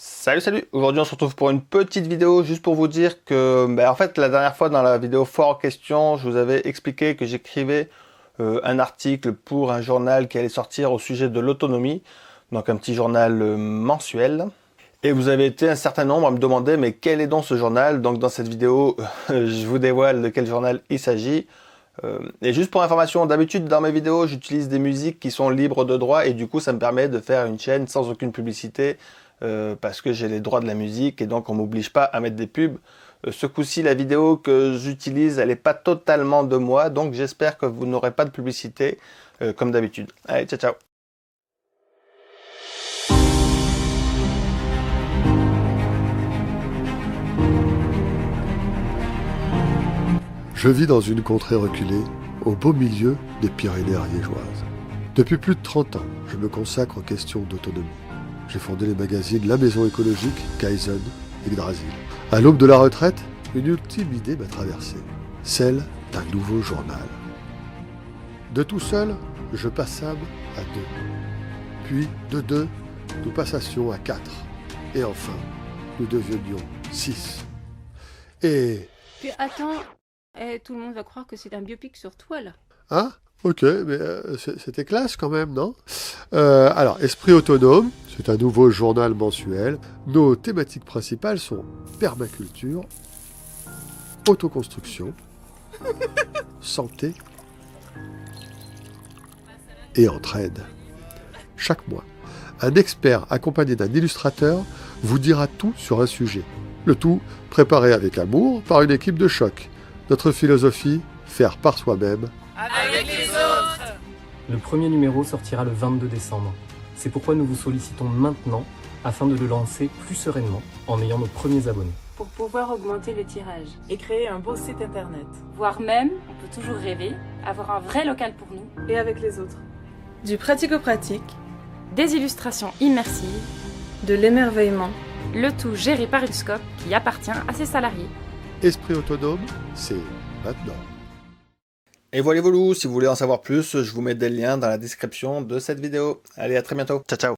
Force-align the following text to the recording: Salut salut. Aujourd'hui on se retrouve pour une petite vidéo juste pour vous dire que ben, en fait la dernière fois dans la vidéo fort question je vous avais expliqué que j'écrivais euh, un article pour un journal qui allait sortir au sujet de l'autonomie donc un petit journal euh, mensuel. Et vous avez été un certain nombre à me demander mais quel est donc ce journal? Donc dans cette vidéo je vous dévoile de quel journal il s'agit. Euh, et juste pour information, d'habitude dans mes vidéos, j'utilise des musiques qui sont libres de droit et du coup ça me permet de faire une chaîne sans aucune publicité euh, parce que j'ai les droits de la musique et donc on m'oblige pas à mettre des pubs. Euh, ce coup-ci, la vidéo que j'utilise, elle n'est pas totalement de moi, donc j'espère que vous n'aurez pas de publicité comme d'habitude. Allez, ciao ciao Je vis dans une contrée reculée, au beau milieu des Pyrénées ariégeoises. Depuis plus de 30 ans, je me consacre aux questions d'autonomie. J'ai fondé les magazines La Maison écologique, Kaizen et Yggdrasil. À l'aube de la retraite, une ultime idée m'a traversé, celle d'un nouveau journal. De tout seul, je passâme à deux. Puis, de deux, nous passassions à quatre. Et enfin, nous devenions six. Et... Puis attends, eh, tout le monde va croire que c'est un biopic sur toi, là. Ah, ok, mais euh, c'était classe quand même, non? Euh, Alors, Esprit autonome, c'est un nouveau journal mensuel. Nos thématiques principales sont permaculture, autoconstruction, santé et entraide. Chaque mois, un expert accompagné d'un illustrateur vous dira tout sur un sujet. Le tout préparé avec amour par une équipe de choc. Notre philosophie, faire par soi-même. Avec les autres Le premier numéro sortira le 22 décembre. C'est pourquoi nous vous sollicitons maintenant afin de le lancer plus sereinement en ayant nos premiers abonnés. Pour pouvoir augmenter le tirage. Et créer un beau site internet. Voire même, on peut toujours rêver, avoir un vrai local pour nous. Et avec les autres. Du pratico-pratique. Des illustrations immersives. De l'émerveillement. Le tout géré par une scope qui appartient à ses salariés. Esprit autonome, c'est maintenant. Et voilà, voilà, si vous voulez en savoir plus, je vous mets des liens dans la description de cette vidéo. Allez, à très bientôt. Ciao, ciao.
Salut 0.00 0.40
salut. 0.40 0.64
Aujourd'hui 0.70 1.00
on 1.00 1.04
se 1.04 1.10
retrouve 1.10 1.34
pour 1.34 1.50
une 1.50 1.60
petite 1.60 2.06
vidéo 2.06 2.44
juste 2.44 2.62
pour 2.62 2.76
vous 2.76 2.86
dire 2.86 3.24
que 3.24 3.66
ben, 3.68 3.90
en 3.90 3.96
fait 3.96 4.16
la 4.16 4.28
dernière 4.28 4.54
fois 4.54 4.68
dans 4.68 4.80
la 4.80 4.96
vidéo 4.96 5.24
fort 5.24 5.58
question 5.58 6.16
je 6.16 6.28
vous 6.28 6.36
avais 6.36 6.60
expliqué 6.68 7.16
que 7.16 7.26
j'écrivais 7.26 7.88
euh, 8.38 8.60
un 8.62 8.78
article 8.78 9.32
pour 9.32 9.72
un 9.72 9.80
journal 9.80 10.28
qui 10.28 10.38
allait 10.38 10.48
sortir 10.48 10.92
au 10.92 11.00
sujet 11.00 11.28
de 11.28 11.40
l'autonomie 11.40 12.04
donc 12.52 12.68
un 12.68 12.76
petit 12.76 12.94
journal 12.94 13.42
euh, 13.42 13.56
mensuel. 13.56 14.46
Et 15.02 15.10
vous 15.10 15.26
avez 15.26 15.46
été 15.46 15.68
un 15.68 15.74
certain 15.74 16.04
nombre 16.04 16.28
à 16.28 16.30
me 16.30 16.38
demander 16.38 16.76
mais 16.76 16.92
quel 16.92 17.20
est 17.20 17.26
donc 17.26 17.44
ce 17.44 17.56
journal? 17.56 18.00
Donc 18.00 18.20
dans 18.20 18.28
cette 18.28 18.46
vidéo 18.46 18.96
je 19.28 19.66
vous 19.66 19.80
dévoile 19.80 20.22
de 20.22 20.28
quel 20.28 20.46
journal 20.46 20.80
il 20.90 21.00
s'agit. 21.00 21.48
Euh, 22.04 22.20
et 22.40 22.52
juste 22.52 22.70
pour 22.70 22.84
information, 22.84 23.26
d'habitude 23.26 23.64
dans 23.64 23.80
mes 23.80 23.90
vidéos, 23.90 24.28
j'utilise 24.28 24.68
des 24.68 24.78
musiques 24.78 25.18
qui 25.18 25.32
sont 25.32 25.50
libres 25.50 25.84
de 25.84 25.96
droit 25.96 26.24
et 26.24 26.34
du 26.34 26.46
coup 26.46 26.60
ça 26.60 26.72
me 26.72 26.78
permet 26.78 27.08
de 27.08 27.18
faire 27.18 27.46
une 27.46 27.58
chaîne 27.58 27.88
sans 27.88 28.08
aucune 28.08 28.30
publicité 28.30 28.96
euh, 29.42 29.74
parce 29.80 30.00
que 30.00 30.12
j'ai 30.12 30.28
les 30.28 30.40
droits 30.40 30.60
de 30.60 30.66
la 30.66 30.74
musique 30.74 31.20
et 31.22 31.26
donc 31.26 31.48
on 31.48 31.54
m'oblige 31.54 31.92
pas 31.92 32.04
à 32.04 32.20
mettre 32.20 32.36
des 32.36 32.46
pubs. 32.46 32.78
Euh, 33.26 33.32
ce 33.32 33.46
coup-ci, 33.46 33.82
la 33.82 33.94
vidéo 33.94 34.36
que 34.36 34.76
j'utilise, 34.78 35.38
elle 35.38 35.48
n'est 35.48 35.56
pas 35.56 35.74
totalement 35.74 36.44
de 36.44 36.56
moi, 36.56 36.90
donc 36.90 37.14
j'espère 37.14 37.58
que 37.58 37.66
vous 37.66 37.86
n'aurez 37.86 38.10
pas 38.10 38.24
de 38.24 38.30
publicité 38.30 38.98
comme 39.54 39.70
d'habitude. 39.70 40.10
Allez, 40.26 40.46
ciao 40.46 40.58
ciao 40.58 40.74
Je 50.60 50.68
vis 50.68 50.88
dans 50.88 51.00
une 51.00 51.22
contrée 51.22 51.54
reculée, 51.54 52.02
au 52.44 52.56
beau 52.56 52.72
milieu 52.72 53.16
des 53.40 53.48
Pyrénées 53.48 53.94
ariégeoises. 53.94 54.64
Depuis 55.14 55.38
plus 55.38 55.54
de 55.54 55.62
30 55.62 55.94
ans, 55.94 56.06
je 56.26 56.36
me 56.36 56.48
consacre 56.48 56.98
aux 56.98 57.02
questions 57.02 57.42
d'autonomie. 57.48 57.86
J'ai 58.48 58.58
fondé 58.58 58.86
les 58.86 58.94
magazines 58.94 59.46
La 59.46 59.58
Maison 59.58 59.86
écologique, 59.86 60.40
Kaizen 60.58 61.00
et 61.44 61.48
Yggdrasil. 61.48 61.86
À 62.32 62.40
l'aube 62.40 62.56
de 62.56 62.64
la 62.64 62.78
retraite, 62.78 63.22
une 63.54 63.66
ultime 63.66 64.10
idée 64.14 64.36
m'a 64.36 64.46
traversé, 64.46 64.96
celle 65.42 65.82
d'un 66.12 66.24
nouveau 66.32 66.62
journal. 66.62 67.06
De 68.54 68.62
tout 68.62 68.80
seul, 68.80 69.14
je 69.52 69.68
passâme 69.68 70.18
à 70.56 70.62
deux. 70.62 70.86
Puis, 71.84 72.08
de 72.30 72.40
deux, 72.40 72.68
nous 73.22 73.32
passassions 73.32 73.92
à 73.92 73.98
quatre. 73.98 74.30
Et 74.94 75.04
enfin, 75.04 75.36
nous 76.00 76.06
devenions 76.06 76.64
six. 76.90 77.44
Et... 78.42 78.88
Puis 79.20 79.30
attends, 79.38 79.74
eh, 80.40 80.58
tout 80.60 80.72
le 80.72 80.80
monde 80.80 80.94
va 80.94 81.04
croire 81.04 81.26
que 81.26 81.36
c'est 81.36 81.52
un 81.52 81.60
biopic 81.60 81.96
sur 81.96 82.16
toi, 82.16 82.40
là. 82.40 82.52
Ah, 82.88 83.10
ok, 83.44 83.62
mais 83.62 83.98
euh, 84.00 84.38
c'était 84.38 84.86
classe 84.86 85.16
quand 85.16 85.28
même, 85.28 85.52
non? 85.52 85.74
Euh, 86.32 86.72
Alors, 86.74 87.02
Esprit 87.02 87.32
autonome, 87.32 87.90
c'est 88.18 88.30
un 88.30 88.36
nouveau 88.36 88.68
journal 88.68 89.14
mensuel. 89.14 89.78
Nos 90.08 90.34
thématiques 90.34 90.84
principales 90.84 91.38
sont 91.38 91.64
permaculture, 92.00 92.82
autoconstruction, 94.28 95.14
santé 96.60 97.14
et 99.94 100.08
entraide. 100.08 100.64
Chaque 101.56 101.86
mois, 101.86 102.02
un 102.60 102.74
expert 102.74 103.24
accompagné 103.30 103.76
d'un 103.76 103.86
illustrateur 103.86 104.64
vous 105.04 105.20
dira 105.20 105.46
tout 105.46 105.72
sur 105.76 106.00
un 106.00 106.06
sujet. 106.06 106.42
Le 106.86 106.96
tout 106.96 107.20
préparé 107.50 107.92
avec 107.92 108.18
amour 108.18 108.62
par 108.62 108.82
une 108.82 108.90
équipe 108.90 109.16
de 109.16 109.28
choc. 109.28 109.70
Notre 110.10 110.32
philosophie, 110.32 111.00
faire 111.24 111.56
par 111.56 111.78
soi-même. 111.78 112.28
Avec 112.56 113.06
les 113.06 113.28
autres 113.30 113.94
Le 114.50 114.58
premier 114.58 114.88
numéro 114.88 115.22
sortira 115.22 115.62
le 115.62 115.70
22 115.70 116.08
décembre. 116.08 116.52
C'est 116.98 117.10
pourquoi 117.10 117.36
nous 117.36 117.44
vous 117.44 117.54
sollicitons 117.54 118.06
maintenant 118.06 118.64
afin 119.04 119.26
de 119.26 119.36
le 119.36 119.46
lancer 119.46 119.88
plus 120.04 120.16
sereinement 120.16 120.60
en 120.88 121.00
ayant 121.00 121.18
nos 121.18 121.26
premiers 121.26 121.68
abonnés. 121.68 121.92
Pour 122.16 122.26
pouvoir 122.26 122.72
augmenter 122.72 123.14
le 123.14 123.24
tirage. 123.24 123.68
Et 123.88 123.96
créer 123.96 124.26
un 124.26 124.40
beau 124.40 124.56
site 124.56 124.82
internet. 124.82 125.28
Voire 125.54 125.80
même, 125.80 126.10
on 126.28 126.32
peut 126.42 126.52
toujours 126.52 126.74
rêver, 126.74 127.12
avoir 127.46 127.70
un 127.70 127.78
vrai 127.78 128.04
local 128.04 128.34
pour 128.34 128.48
nous. 128.50 128.88
Et 128.88 128.98
avec 128.98 129.20
les 129.20 129.38
autres. 129.38 129.58
Du 130.24 130.38
pratico-pratique. 130.38 131.36
Des 131.94 132.16
illustrations 132.16 132.72
immersives. 132.80 133.46
De 134.02 134.14
l'émerveillement. 134.14 134.90
Le 135.34 135.52
tout 135.52 135.76
géré 135.76 136.08
par 136.08 136.24
une 136.24 136.32
scope 136.32 136.62
qui 136.78 136.92
appartient 136.94 137.30
à 137.30 137.52
ses 137.52 137.66
salariés. 137.66 138.08
Esprit 138.60 138.94
autonome, 138.94 139.46
c'est 139.76 140.02
maintenant. 140.44 140.74
Et 142.12 142.22
voilà, 142.22 142.40
voilà, 142.40 142.74
si 142.74 142.86
vous 142.86 142.92
voulez 142.94 143.06
en 143.06 143.14
savoir 143.14 143.42
plus, 143.42 143.82
je 143.82 143.92
vous 143.92 144.00
mets 144.00 144.14
des 144.14 144.30
liens 144.30 144.56
dans 144.56 144.68
la 144.68 144.78
description 144.78 145.42
de 145.42 145.58
cette 145.58 145.80
vidéo. 145.80 146.22
Allez, 146.36 146.56
à 146.56 146.62
très 146.62 146.74
bientôt. 146.74 147.02
Ciao, 147.06 147.18
ciao. 147.18 147.36